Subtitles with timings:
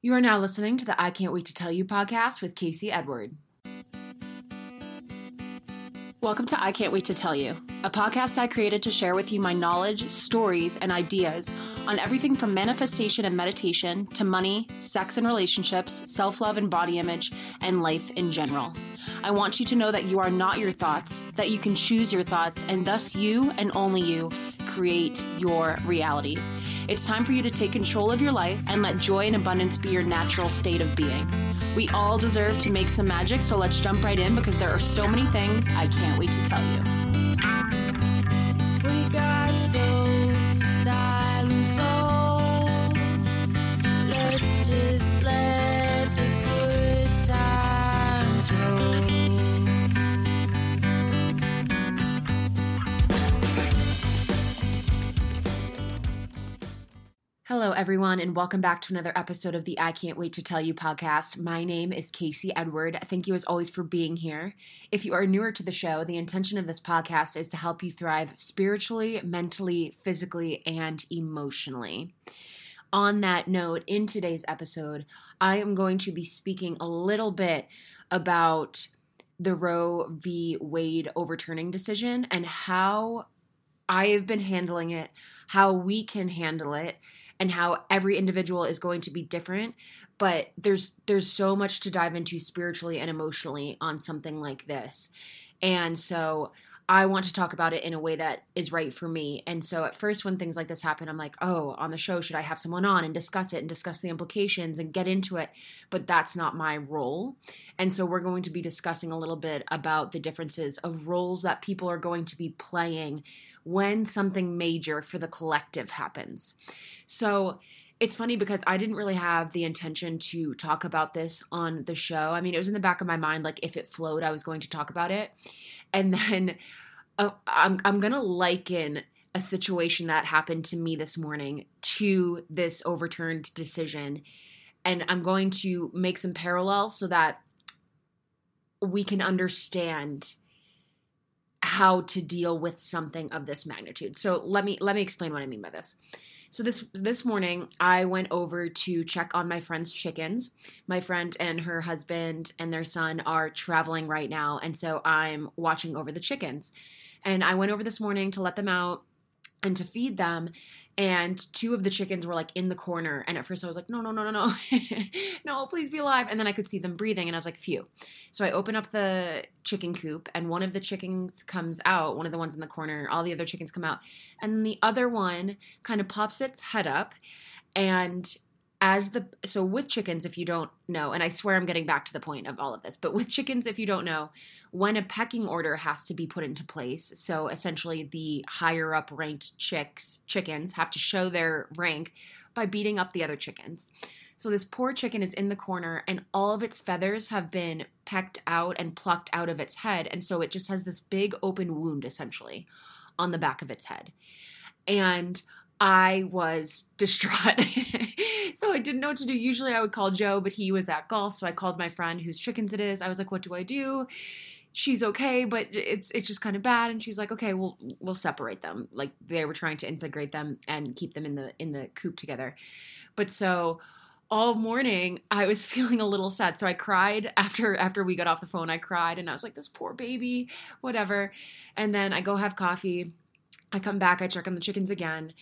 [0.00, 2.92] You are now listening to the I Can't Wait to Tell You podcast with Casey
[2.92, 3.34] Edward.
[6.20, 9.32] Welcome to I Can't Wait to Tell You, a podcast I created to share with
[9.32, 11.52] you my knowledge, stories, and ideas
[11.88, 17.00] on everything from manifestation and meditation to money, sex and relationships, self love and body
[17.00, 18.72] image, and life in general.
[19.24, 22.12] I want you to know that you are not your thoughts, that you can choose
[22.12, 24.30] your thoughts, and thus you and only you
[24.68, 26.36] create your reality.
[26.88, 29.76] It's time for you to take control of your life and let joy and abundance
[29.76, 31.28] be your natural state of being.
[31.76, 34.78] We all deserve to make some magic, so let's jump right in because there are
[34.78, 37.07] so many things I can't wait to tell you.
[57.78, 60.74] Everyone, and welcome back to another episode of the I Can't Wait to Tell You
[60.74, 61.38] podcast.
[61.38, 62.98] My name is Casey Edward.
[63.06, 64.56] Thank you, as always, for being here.
[64.90, 67.84] If you are newer to the show, the intention of this podcast is to help
[67.84, 72.16] you thrive spiritually, mentally, physically, and emotionally.
[72.92, 75.06] On that note, in today's episode,
[75.40, 77.68] I am going to be speaking a little bit
[78.10, 78.88] about
[79.38, 80.58] the Roe v.
[80.60, 83.26] Wade overturning decision and how
[83.88, 85.10] I have been handling it,
[85.46, 86.96] how we can handle it,
[87.40, 89.74] and how every individual is going to be different.
[90.18, 95.10] But there's there's so much to dive into spiritually and emotionally on something like this.
[95.62, 96.52] And so
[96.90, 99.42] I want to talk about it in a way that is right for me.
[99.46, 102.22] And so at first when things like this happen, I'm like, "Oh, on the show
[102.22, 105.36] should I have someone on and discuss it and discuss the implications and get into
[105.36, 105.50] it?"
[105.90, 107.36] But that's not my role.
[107.78, 111.42] And so we're going to be discussing a little bit about the differences of roles
[111.42, 113.22] that people are going to be playing
[113.68, 116.54] when something major for the collective happens.
[117.04, 117.60] So
[118.00, 121.94] it's funny because I didn't really have the intention to talk about this on the
[121.94, 122.30] show.
[122.32, 124.30] I mean, it was in the back of my mind, like if it flowed, I
[124.30, 125.32] was going to talk about it.
[125.92, 126.56] And then
[127.18, 129.02] uh, I'm, I'm going to liken
[129.34, 134.22] a situation that happened to me this morning to this overturned decision.
[134.82, 137.40] And I'm going to make some parallels so that
[138.80, 140.34] we can understand
[141.62, 144.16] how to deal with something of this magnitude.
[144.16, 145.96] So let me let me explain what I mean by this.
[146.50, 150.52] So this this morning I went over to check on my friend's chickens.
[150.86, 155.50] My friend and her husband and their son are traveling right now and so I'm
[155.56, 156.72] watching over the chickens.
[157.24, 159.02] And I went over this morning to let them out
[159.62, 160.50] and to feed them
[160.96, 163.76] and two of the chickens were like in the corner and at first i was
[163.76, 164.52] like no no no no no.
[165.44, 166.26] No please be alive.
[166.28, 167.86] And then i could see them breathing and i was like phew.
[168.32, 172.26] So i open up the chicken coop and one of the chickens comes out one
[172.26, 173.98] of the ones in the corner all the other chickens come out
[174.42, 177.14] and the other one kind of pops its head up
[177.74, 178.36] and
[178.80, 182.04] as the so with chickens if you don't know and i swear i'm getting back
[182.04, 184.30] to the point of all of this but with chickens if you don't know
[184.70, 189.10] when a pecking order has to be put into place so essentially the higher up
[189.12, 192.12] ranked chicks chickens have to show their rank
[192.58, 193.92] by beating up the other chickens.
[194.34, 197.86] So this poor chicken is in the corner and all of its feathers have been
[198.04, 200.08] pecked out and plucked out of its head.
[200.10, 202.66] And so it just has this big open wound essentially
[203.16, 204.10] on the back of its head.
[204.88, 205.40] And
[205.80, 207.64] I was distraught.
[208.54, 209.32] so I didn't know what to do.
[209.32, 212.20] Usually I would call Joe, but he was at golf, so I called my friend
[212.20, 213.00] whose chickens it is.
[213.00, 214.06] I was like, "What do I do?"
[214.72, 218.14] She's okay, but it's it's just kind of bad and she's like, "Okay, we'll we'll
[218.14, 221.72] separate them." Like they were trying to integrate them and keep them in the in
[221.72, 222.56] the coop together.
[223.16, 223.80] But so
[224.30, 226.58] all morning I was feeling a little sad.
[226.58, 228.70] So I cried after after we got off the phone.
[228.70, 230.48] I cried and I was like, "This poor baby,
[230.80, 231.32] whatever."
[231.76, 233.12] And then I go have coffee.
[233.72, 235.32] I come back, I check on the chickens again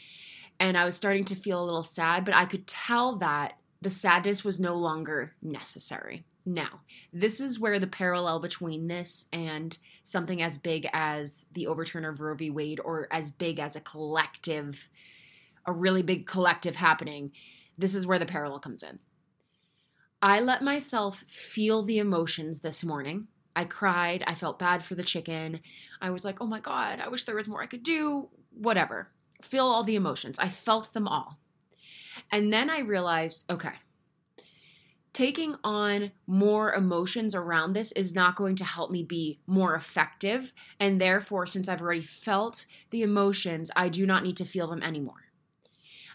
[0.59, 3.91] and I was starting to feel a little sad, but I could tell that the
[3.91, 6.25] sadness was no longer necessary.
[6.45, 6.81] Now,
[7.13, 12.21] this is where the parallel between this and something as big as the overturn of
[12.21, 12.51] Roe v.
[12.51, 14.89] Wade or as big as a collective,
[15.67, 17.33] a really big collective happening,
[17.77, 18.99] this is where the parallel comes in.
[20.23, 23.29] I let myself feel the emotions this morning.
[23.57, 24.23] I cried.
[24.27, 25.61] I felt bad for the chicken.
[26.01, 28.29] I was like, oh my God, I wish there was more I could do.
[28.53, 29.09] Whatever
[29.43, 30.39] feel all the emotions.
[30.39, 31.39] I felt them all.
[32.31, 33.75] And then I realized okay,
[35.13, 40.53] taking on more emotions around this is not going to help me be more effective.
[40.81, 44.83] And therefore, since I've already felt the emotions, I do not need to feel them
[44.83, 45.23] anymore.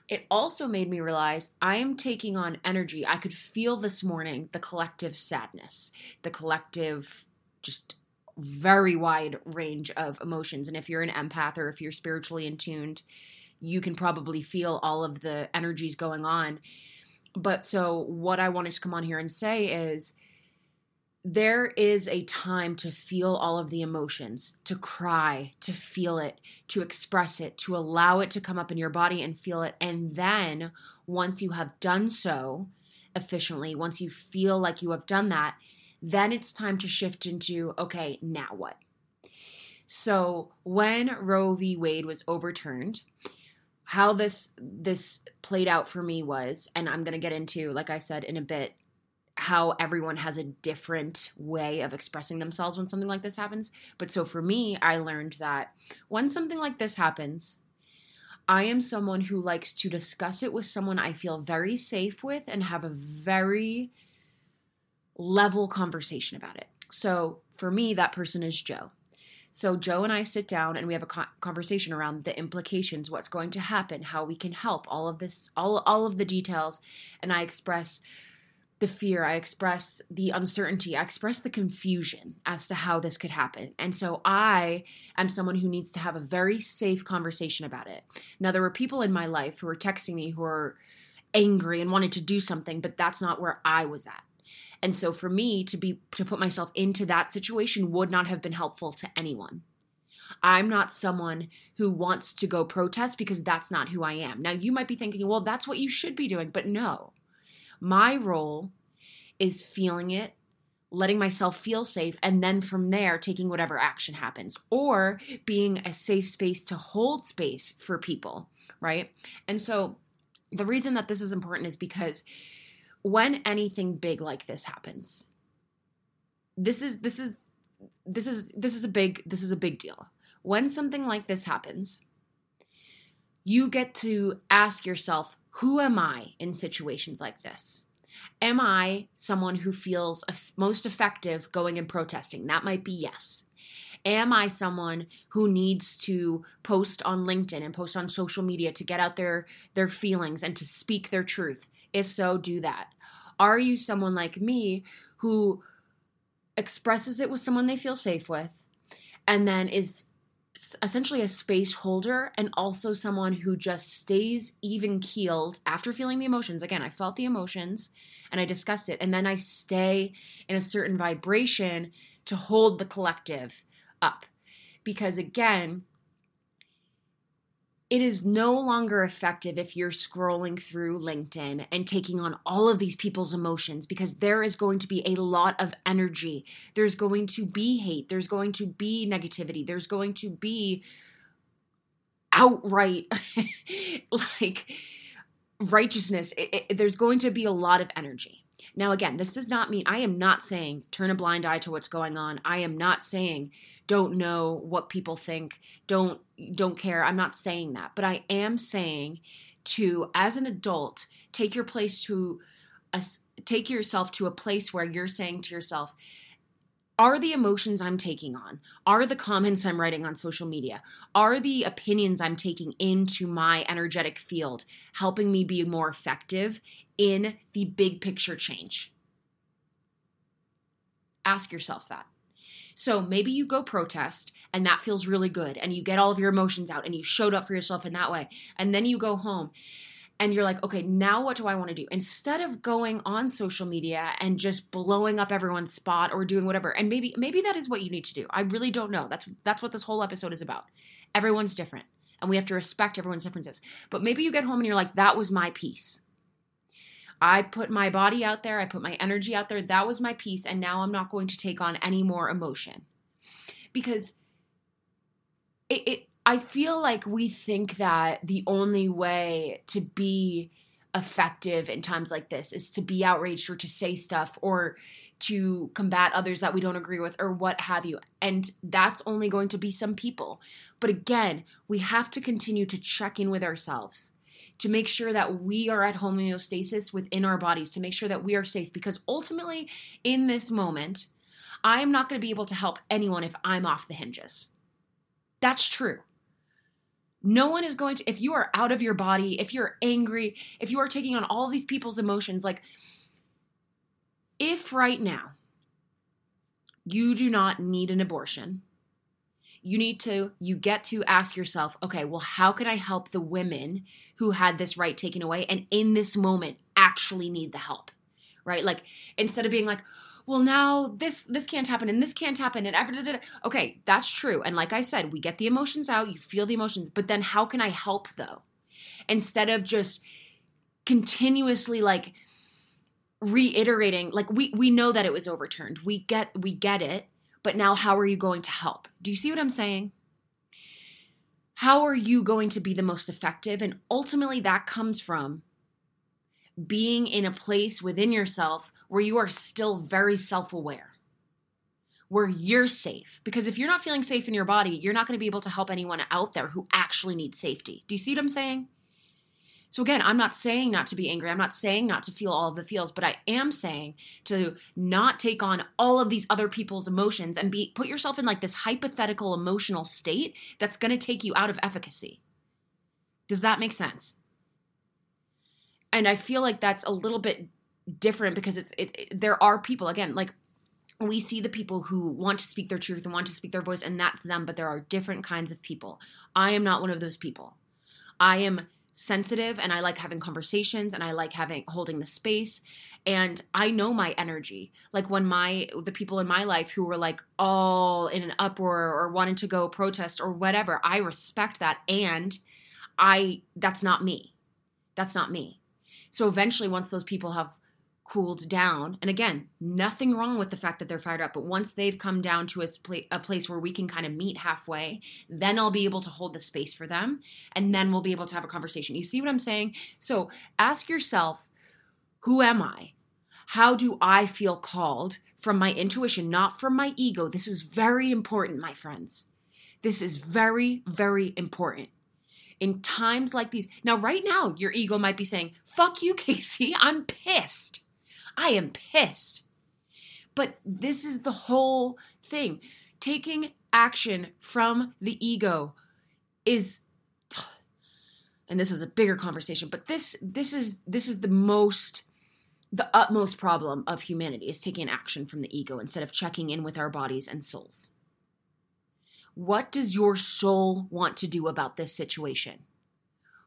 [0.07, 3.07] It also made me realize I am taking on energy.
[3.07, 5.91] I could feel this morning the collective sadness,
[6.23, 7.25] the collective
[7.61, 7.95] just
[8.37, 10.67] very wide range of emotions.
[10.67, 13.01] And if you're an empath or if you're spiritually in tuned,
[13.59, 16.59] you can probably feel all of the energies going on.
[17.33, 20.13] but so what I wanted to come on here and say is
[21.23, 26.41] there is a time to feel all of the emotions, to cry, to feel it,
[26.69, 29.75] to express it, to allow it to come up in your body and feel it.
[29.79, 30.71] And then
[31.05, 32.67] once you have done so
[33.15, 35.55] efficiently, once you feel like you have done that,
[36.01, 38.77] then it's time to shift into okay, now what?
[39.85, 41.75] So when Roe v.
[41.75, 43.01] Wade was overturned,
[43.85, 47.97] how this this played out for me was, and I'm gonna get into, like I
[47.97, 48.73] said in a bit,
[49.35, 53.71] how everyone has a different way of expressing themselves when something like this happens.
[53.97, 55.73] But so for me, I learned that
[56.07, 57.59] when something like this happens,
[58.47, 62.43] I am someone who likes to discuss it with someone I feel very safe with
[62.47, 63.91] and have a very
[65.17, 66.67] level conversation about it.
[66.89, 68.91] So for me, that person is Joe.
[69.51, 73.27] So Joe and I sit down and we have a conversation around the implications, what's
[73.27, 76.79] going to happen, how we can help, all of this, all all of the details,
[77.21, 78.01] and I express
[78.79, 83.29] the fear, I express the uncertainty, I express the confusion as to how this could
[83.29, 83.73] happen.
[83.77, 84.85] And so I
[85.17, 88.03] am someone who needs to have a very safe conversation about it.
[88.39, 90.77] Now there were people in my life who were texting me who were
[91.33, 94.23] angry and wanted to do something, but that's not where I was at.
[94.83, 98.41] And so for me to be to put myself into that situation would not have
[98.41, 99.61] been helpful to anyone.
[100.41, 104.41] I'm not someone who wants to go protest because that's not who I am.
[104.41, 107.13] Now you might be thinking, well, that's what you should be doing, but no.
[107.79, 108.71] My role
[109.39, 110.33] is feeling it,
[110.91, 115.93] letting myself feel safe, and then from there taking whatever action happens, or being a
[115.93, 118.49] safe space to hold space for people,
[118.79, 119.11] right?
[119.47, 119.97] And so
[120.51, 122.23] the reason that this is important is because
[123.03, 125.27] when anything big like this happens
[126.57, 127.37] this is this is
[128.05, 130.07] this is this is a big this is a big deal.
[130.43, 132.01] When something like this happens
[133.43, 137.83] you get to ask yourself who am i in situations like this?
[138.41, 140.23] Am i someone who feels
[140.55, 142.47] most effective going and protesting?
[142.47, 143.45] That might be yes.
[144.05, 148.83] Am i someone who needs to post on linkedin and post on social media to
[148.83, 152.93] get out their their feelings and to speak their truth if so, do that.
[153.39, 154.83] Are you someone like me
[155.17, 155.63] who
[156.57, 158.63] expresses it with someone they feel safe with
[159.27, 160.05] and then is
[160.83, 166.25] essentially a space holder and also someone who just stays even keeled after feeling the
[166.25, 166.61] emotions?
[166.61, 167.89] Again, I felt the emotions
[168.31, 170.13] and I discussed it, and then I stay
[170.47, 171.91] in a certain vibration
[172.25, 173.63] to hold the collective
[174.01, 174.25] up.
[174.83, 175.83] Because again,
[177.91, 182.79] it is no longer effective if you're scrolling through LinkedIn and taking on all of
[182.79, 186.45] these people's emotions because there is going to be a lot of energy.
[186.73, 188.07] There's going to be hate.
[188.07, 189.67] There's going to be negativity.
[189.67, 190.83] There's going to be
[192.31, 193.11] outright
[194.41, 194.71] like
[195.59, 196.33] righteousness.
[196.37, 198.45] It, it, there's going to be a lot of energy.
[198.75, 201.71] Now, again, this does not mean I am not saying turn a blind eye to
[201.71, 202.39] what's going on.
[202.45, 203.51] I am not saying
[203.87, 206.21] don't know what people think, don't
[206.55, 207.03] don't care.
[207.03, 209.19] I'm not saying that, but I am saying
[209.63, 212.39] to as an adult take your place to
[212.93, 213.03] a,
[213.45, 215.93] take yourself to a place where you're saying to yourself
[217.01, 220.83] are the emotions I'm taking on, are the comments I'm writing on social media,
[221.15, 226.61] are the opinions I'm taking into my energetic field helping me be more effective
[226.99, 228.93] in the big picture change?
[231.25, 232.05] Ask yourself that.
[232.75, 236.19] So maybe you go protest and that feels really good and you get all of
[236.19, 238.29] your emotions out and you showed up for yourself in that way.
[238.59, 239.49] And then you go home
[240.19, 241.87] and you're like, okay, now what do I want to do?
[241.91, 246.69] Instead of going on social media and just blowing up everyone's spot or doing whatever,
[246.69, 248.27] and maybe maybe that is what you need to do.
[248.29, 249.07] I really don't know.
[249.09, 250.65] That's that's what this whole episode is about.
[251.15, 251.85] Everyone's different,
[252.21, 253.61] and we have to respect everyone's differences.
[253.89, 256.01] But maybe you get home and you're like, that was my piece.
[257.21, 259.61] I put my body out there, I put my energy out there.
[259.61, 262.85] That was my piece, and now I'm not going to take on any more emotion.
[263.73, 264.17] Because
[265.69, 270.51] it, it I feel like we think that the only way to be
[270.93, 274.75] effective in times like this is to be outraged or to say stuff or
[275.19, 277.99] to combat others that we don't agree with or what have you.
[278.21, 280.41] And that's only going to be some people.
[280.79, 284.11] But again, we have to continue to check in with ourselves
[284.57, 288.23] to make sure that we are at homeostasis within our bodies, to make sure that
[288.23, 288.71] we are safe.
[288.73, 289.67] Because ultimately,
[290.03, 291.07] in this moment,
[291.63, 294.49] I am not going to be able to help anyone if I'm off the hinges.
[295.39, 295.99] That's true.
[297.23, 300.35] No one is going to, if you are out of your body, if you're angry,
[300.59, 302.61] if you are taking on all these people's emotions, like,
[304.39, 305.33] if right now
[306.83, 308.63] you do not need an abortion,
[309.61, 313.21] you need to you get to ask yourself okay well how can i help the
[313.21, 313.83] women
[314.15, 317.91] who had this right taken away and in this moment actually need the help,
[318.43, 318.63] right?
[318.63, 318.83] Like
[319.17, 319.79] instead of being like,
[320.25, 324.41] well now this this can't happen and this can't happen and ever okay that's true.
[324.43, 327.21] And like i said we get the emotions out you feel the emotions but then
[327.21, 328.41] how can i help though?
[329.07, 330.03] Instead of just
[330.85, 332.13] continuously like
[333.19, 335.79] reiterating like we we know that it was overturned.
[335.79, 337.05] We get we get it
[337.43, 338.87] but now how are you going to help?
[339.01, 339.91] Do you see what i'm saying?
[341.55, 343.61] How are you going to be the most effective?
[343.61, 345.43] And ultimately that comes from
[346.67, 350.91] being in a place within yourself where you are still very self aware,
[352.09, 353.21] where you're safe.
[353.23, 355.39] Because if you're not feeling safe in your body, you're not going to be able
[355.39, 357.85] to help anyone out there who actually needs safety.
[357.87, 358.67] Do you see what I'm saying?
[359.69, 361.29] So, again, I'm not saying not to be angry.
[361.29, 363.93] I'm not saying not to feel all of the feels, but I am saying
[364.25, 368.25] to not take on all of these other people's emotions and be put yourself in
[368.25, 372.19] like this hypothetical emotional state that's going to take you out of efficacy.
[373.29, 374.17] Does that make sense?
[375.93, 377.47] and I feel like that's a little bit
[377.99, 380.33] different because it's it, it, there are people again like
[380.99, 383.61] we see the people who want to speak their truth and want to speak their
[383.61, 385.99] voice and that's them but there are different kinds of people.
[386.35, 387.57] I am not one of those people.
[388.19, 392.59] I am sensitive and i like having conversations and i like having holding the space
[393.05, 394.71] and i know my energy.
[394.91, 398.93] Like when my the people in my life who were like all in an uproar
[398.93, 402.37] or wanted to go protest or whatever i respect that and
[402.99, 404.33] i that's not me.
[404.95, 405.61] That's not me.
[406.09, 407.57] So eventually, once those people have
[408.11, 411.71] cooled down, and again, nothing wrong with the fact that they're fired up, but once
[411.71, 414.99] they've come down to a, spl- a place where we can kind of meet halfway,
[415.29, 417.21] then I'll be able to hold the space for them,
[417.55, 418.97] and then we'll be able to have a conversation.
[418.97, 419.75] You see what I'm saying?
[419.97, 421.47] So ask yourself,
[422.23, 422.91] who am I?
[423.47, 427.29] How do I feel called from my intuition, not from my ego?
[427.29, 429.27] This is very important, my friends.
[429.83, 431.87] This is very, very important
[432.59, 433.69] in times like these.
[433.85, 437.83] Now, right now, your ego might be saying, fuck you, Casey, I'm pissed.
[438.37, 439.43] I am pissed.
[440.35, 442.61] But this is the whole thing.
[442.99, 445.73] Taking action from the ego
[446.45, 446.81] is
[448.49, 452.03] and this is a bigger conversation, but this this is this is the most
[452.73, 456.63] the utmost problem of humanity is taking action from the ego instead of checking in
[456.63, 457.91] with our bodies and souls.
[459.33, 462.59] What does your soul want to do about this situation?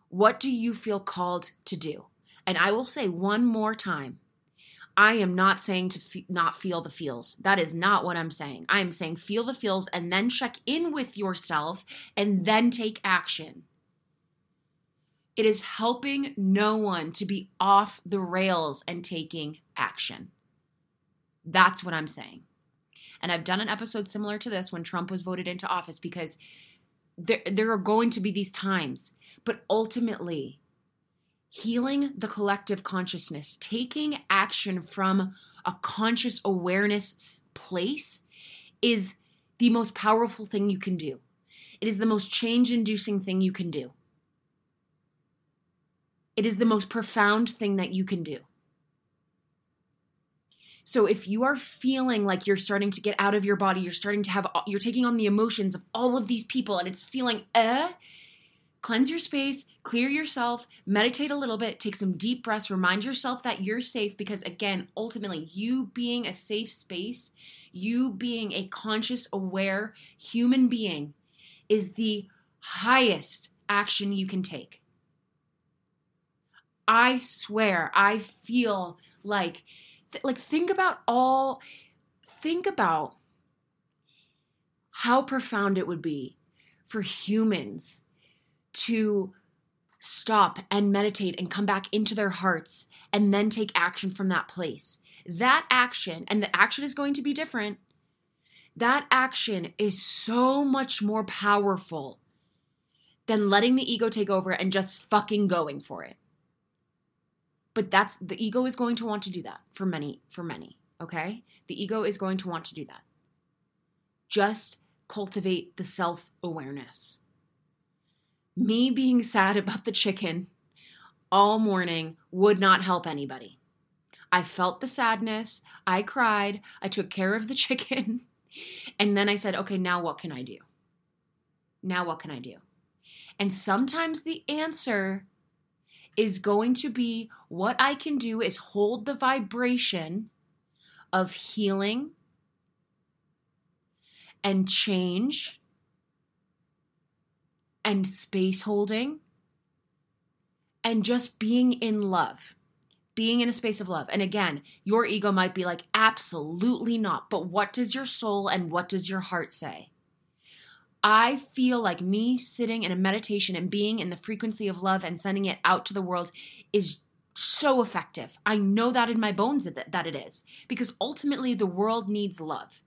[0.08, 2.06] What do you feel called to do?
[2.46, 4.18] And I will say one more time
[4.96, 7.36] I am not saying to f- not feel the feels.
[7.36, 8.66] That is not what I'm saying.
[8.68, 11.84] I am saying feel the feels and then check in with yourself
[12.16, 13.64] and then take action.
[15.36, 20.30] It is helping no one to be off the rails and taking action.
[21.44, 22.42] That's what I'm saying.
[23.20, 26.38] And I've done an episode similar to this when Trump was voted into office because
[27.18, 29.12] there, there are going to be these times.
[29.44, 30.60] But ultimately,
[31.54, 38.22] healing the collective consciousness, taking action from a conscious awareness place
[38.82, 39.14] is
[39.58, 41.20] the most powerful thing you can do.
[41.80, 43.92] It is the most change inducing thing you can do.
[46.36, 48.38] It is the most profound thing that you can do.
[50.82, 53.92] So if you are feeling like you're starting to get out of your body, you're
[53.92, 57.00] starting to have, you're taking on the emotions of all of these people and it's
[57.00, 57.90] feeling, eh,
[58.84, 63.42] cleanse your space, clear yourself, meditate a little bit, take some deep breaths, remind yourself
[63.42, 67.32] that you're safe because, again, ultimately, you being a safe space,
[67.72, 71.14] you being a conscious, aware human being
[71.66, 72.28] is the
[72.60, 74.82] highest action you can take.
[76.86, 79.62] I swear, I feel like
[80.22, 81.62] like think about all
[82.22, 83.16] think about
[84.90, 86.36] how profound it would be
[86.84, 88.03] for humans
[88.74, 89.32] to
[89.98, 94.48] stop and meditate and come back into their hearts and then take action from that
[94.48, 94.98] place.
[95.26, 97.78] That action, and the action is going to be different,
[98.76, 102.18] that action is so much more powerful
[103.26, 106.16] than letting the ego take over and just fucking going for it.
[107.72, 110.78] But that's the ego is going to want to do that for many for many
[111.00, 111.44] okay?
[111.66, 113.02] The ego is going to want to do that.
[114.28, 114.78] Just
[115.08, 117.18] cultivate the self awareness
[118.56, 120.48] me being sad about the chicken
[121.30, 123.58] all morning would not help anybody.
[124.30, 125.62] I felt the sadness.
[125.86, 126.60] I cried.
[126.80, 128.20] I took care of the chicken.
[128.98, 130.58] And then i said okay now what can i do?
[131.82, 132.56] Now what can i do?
[133.38, 135.26] And sometimes the answer
[136.16, 140.30] is going to be what I can do is hold the vibration
[141.12, 142.10] of healing
[144.42, 145.60] and change
[147.84, 149.20] and space holding
[150.82, 152.54] and just being in love.
[153.14, 154.08] being in a space of love.
[154.10, 157.30] And again, your ego might be like, absolutely not.
[157.30, 159.90] But what does your soul and what does your heart say?
[161.02, 165.04] I feel like me sitting in a meditation and being in the frequency of love
[165.04, 166.32] and sending it out to the world
[166.72, 167.00] is
[167.34, 168.38] so effective.
[168.46, 172.80] I know that in my bones that, it is because ultimately the world needs love.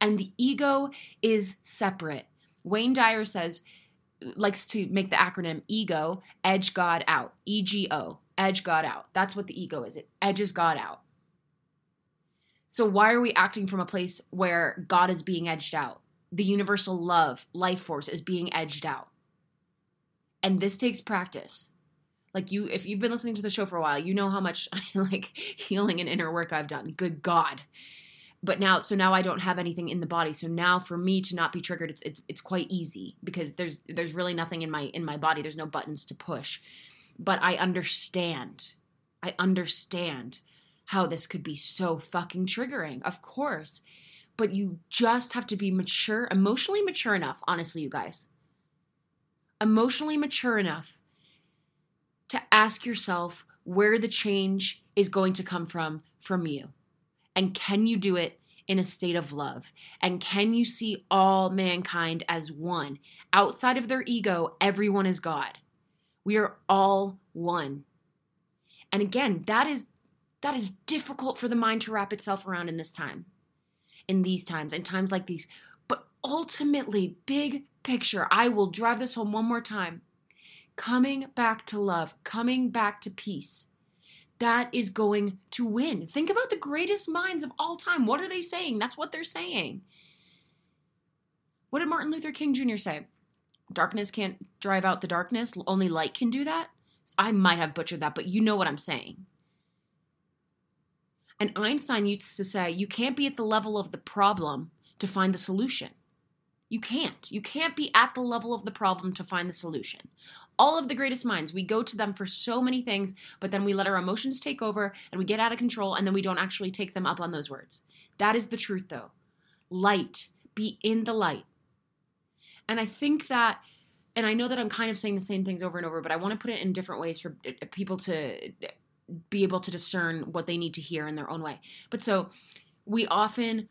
[0.00, 2.26] And the ego is separate.
[2.64, 3.62] Wayne Dyer says,
[4.36, 9.06] likes to make the acronym ego, edge God out, E G O, edge God out.
[9.12, 9.96] That's what the ego is.
[9.96, 11.00] It edges God out.
[12.68, 16.00] So why are we acting from a place where God is being edged out?
[16.30, 19.08] The universal love, life force is being edged out.
[20.42, 21.68] And this takes practice.
[22.34, 24.40] Like you if you've been listening to the show for a while, you know how
[24.40, 26.92] much like healing and inner work I've done.
[26.92, 27.62] Good God.
[28.42, 30.32] But now so now I don't have anything in the body.
[30.32, 33.80] So now for me to not be triggered, it's it's it's quite easy because there's
[33.88, 35.42] there's really nothing in my in my body.
[35.42, 36.60] There's no buttons to push
[37.18, 38.72] but I understand.
[39.22, 40.40] I understand
[40.86, 43.82] how this could be so fucking triggering, of course.
[44.36, 48.28] But you just have to be mature, emotionally mature enough, honestly, you guys.
[49.60, 50.98] Emotionally mature enough
[52.28, 56.70] to ask yourself where the change is going to come from from you.
[57.34, 59.72] And can you do it in a state of love?
[60.00, 62.98] And can you see all mankind as one?
[63.32, 65.58] Outside of their ego, everyone is God.
[66.24, 67.84] We are all one.
[68.92, 69.88] And again, that is
[70.42, 73.26] that is difficult for the mind to wrap itself around in this time.
[74.08, 75.46] In these times, in times like these.
[75.86, 80.02] But ultimately, big picture, I will drive this home one more time.
[80.74, 83.66] Coming back to love, coming back to peace.
[84.42, 86.06] That is going to win.
[86.06, 88.06] Think about the greatest minds of all time.
[88.06, 88.80] What are they saying?
[88.80, 89.82] That's what they're saying.
[91.70, 92.76] What did Martin Luther King Jr.
[92.76, 93.06] say?
[93.72, 96.68] darkness can't drive out the darkness, only light can do that.
[97.16, 99.26] I might have butchered that, but you know what I'm saying.
[101.40, 105.06] And Einstein used to say, you can't be at the level of the problem to
[105.06, 105.90] find the solution.
[106.68, 107.30] You can't.
[107.30, 110.00] You can't be at the level of the problem to find the solution.
[110.58, 113.64] All of the greatest minds, we go to them for so many things, but then
[113.64, 116.22] we let our emotions take over and we get out of control and then we
[116.22, 117.82] don't actually take them up on those words.
[118.18, 119.10] That is the truth, though.
[119.70, 121.44] Light, be in the light.
[122.68, 123.60] And I think that,
[124.14, 126.12] and I know that I'm kind of saying the same things over and over, but
[126.12, 128.52] I want to put it in different ways for uh, people to
[129.30, 131.60] be able to discern what they need to hear in their own way.
[131.90, 132.30] But so
[132.84, 133.68] we often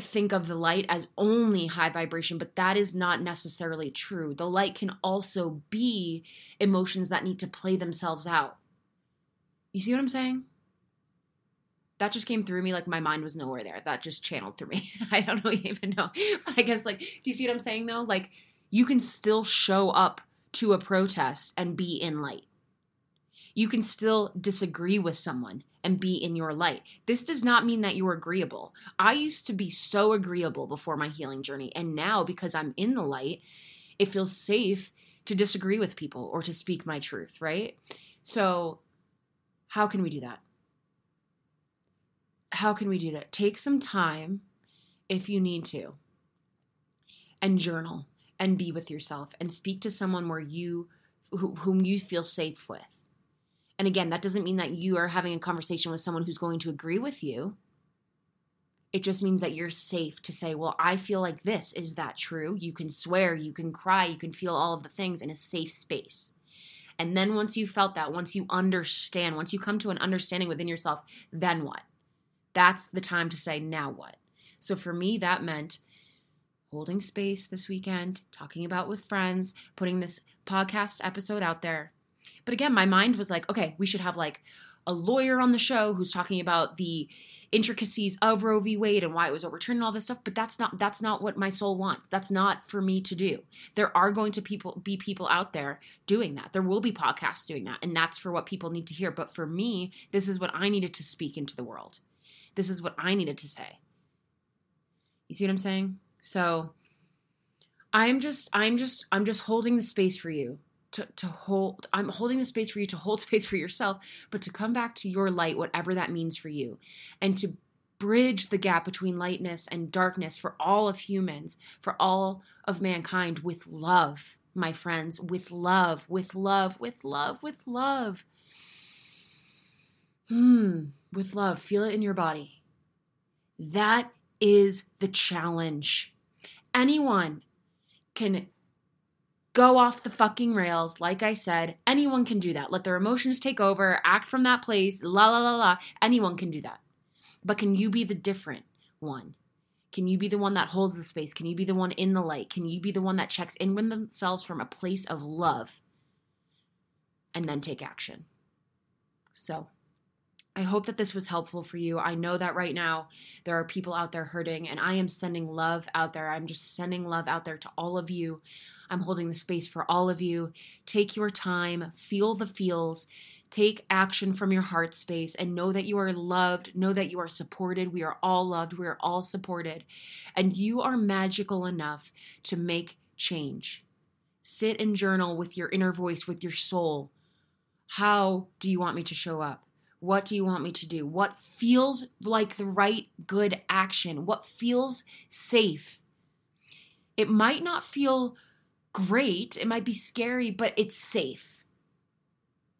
[0.00, 4.34] think of the light as only high vibration, but that is not necessarily true.
[4.34, 6.24] The light can also be
[6.58, 8.56] emotions that need to play themselves out.
[9.72, 10.44] You see what I'm saying?
[11.98, 13.80] that just came through me like my mind was nowhere there.
[13.84, 14.90] That just channeled through me.
[15.10, 16.10] I don't really even know.
[16.44, 18.02] But I guess like do you see what I'm saying though?
[18.02, 18.30] Like
[18.70, 20.20] you can still show up
[20.52, 22.46] to a protest and be in light.
[23.54, 26.82] You can still disagree with someone and be in your light.
[27.06, 28.74] This does not mean that you're agreeable.
[28.98, 32.94] I used to be so agreeable before my healing journey, and now because I'm in
[32.94, 33.42] the light,
[33.98, 34.90] it feels safe
[35.26, 37.78] to disagree with people or to speak my truth, right?
[38.22, 38.80] So,
[39.68, 40.40] how can we do that?
[42.54, 43.32] how can we do that?
[43.32, 44.40] Take some time
[45.08, 45.94] if you need to
[47.42, 48.06] and journal
[48.38, 50.88] and be with yourself and speak to someone where you
[51.30, 52.82] whom you feel safe with.
[53.78, 56.60] And again, that doesn't mean that you are having a conversation with someone who's going
[56.60, 57.56] to agree with you.
[58.92, 61.72] It just means that you're safe to say, Well, I feel like this.
[61.72, 62.56] Is that true?
[62.56, 65.34] You can swear, you can cry, you can feel all of the things in a
[65.34, 66.30] safe space.
[66.96, 70.48] And then once you felt that, once you understand, once you come to an understanding
[70.48, 71.82] within yourself, then what?
[72.54, 74.16] that's the time to say, now what?
[74.58, 75.78] So for me, that meant
[76.70, 81.92] holding space this weekend, talking about with friends, putting this podcast episode out there.
[82.44, 84.42] But again, my mind was like, okay, we should have like
[84.86, 87.08] a lawyer on the show who's talking about the
[87.52, 88.76] intricacies of Roe v.
[88.76, 90.24] Wade and why it was overturned and all this stuff.
[90.24, 92.06] But that's not that's not what my soul wants.
[92.06, 93.42] That's not for me to do.
[93.76, 96.52] There are going to people be people out there doing that.
[96.52, 99.10] There will be podcasts doing that, and that's for what people need to hear.
[99.10, 102.00] But for me, this is what I needed to speak into the world.
[102.56, 103.78] This is what I needed to say.
[105.28, 105.98] You see what I'm saying?
[106.20, 106.72] So
[107.92, 110.58] I'm just I'm just I'm just holding the space for you
[110.94, 113.98] to to hold I'm holding the space for you to hold space for yourself,
[114.30, 116.78] but to come back to your light whatever that means for you
[117.20, 117.56] and to
[117.98, 123.38] bridge the gap between lightness and darkness for all of humans, for all of mankind
[123.40, 128.24] with love, my friends, with love, with love, with love, with love.
[130.28, 131.58] Hmm with love.
[131.58, 132.62] Feel it in your body.
[133.58, 136.12] That is the challenge.
[136.74, 137.42] Anyone
[138.14, 138.48] can
[139.54, 141.00] go off the fucking rails.
[141.00, 142.70] Like I said, anyone can do that.
[142.70, 145.78] Let their emotions take over, act from that place, la la la la.
[146.02, 146.80] Anyone can do that.
[147.42, 148.64] But can you be the different
[148.98, 149.34] one?
[149.92, 151.32] Can you be the one that holds the space?
[151.32, 152.50] Can you be the one in the light?
[152.50, 155.80] Can you be the one that checks in with themselves from a place of love
[157.32, 158.24] and then take action?
[159.30, 159.68] So,
[160.56, 161.98] I hope that this was helpful for you.
[161.98, 163.08] I know that right now
[163.42, 166.30] there are people out there hurting, and I am sending love out there.
[166.30, 168.40] I'm just sending love out there to all of you.
[168.88, 170.52] I'm holding the space for all of you.
[170.86, 173.08] Take your time, feel the feels,
[173.50, 176.76] take action from your heart space, and know that you are loved.
[176.76, 177.92] Know that you are supported.
[177.92, 178.74] We are all loved.
[178.74, 179.82] We are all supported.
[180.36, 182.12] And you are magical enough
[182.44, 183.84] to make change.
[184.40, 187.10] Sit and journal with your inner voice, with your soul.
[187.86, 189.63] How do you want me to show up?
[190.04, 191.06] What do you want me to do?
[191.06, 194.26] What feels like the right good action?
[194.26, 195.98] What feels safe?
[197.16, 198.36] It might not feel
[198.92, 201.64] great, it might be scary, but it's safe.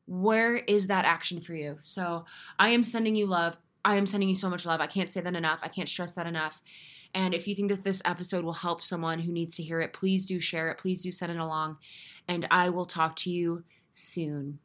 [0.06, 1.78] Where is that action for you?
[1.80, 2.26] So
[2.58, 3.56] I am sending you love.
[3.86, 4.82] I am sending you so much love.
[4.82, 5.60] I can't say that enough.
[5.62, 6.60] I can't stress that enough.
[7.14, 9.94] And if you think that this episode will help someone who needs to hear it,
[9.94, 10.78] please do share it.
[10.78, 11.78] Please do send it along.
[12.28, 14.58] And I will talk to you soon.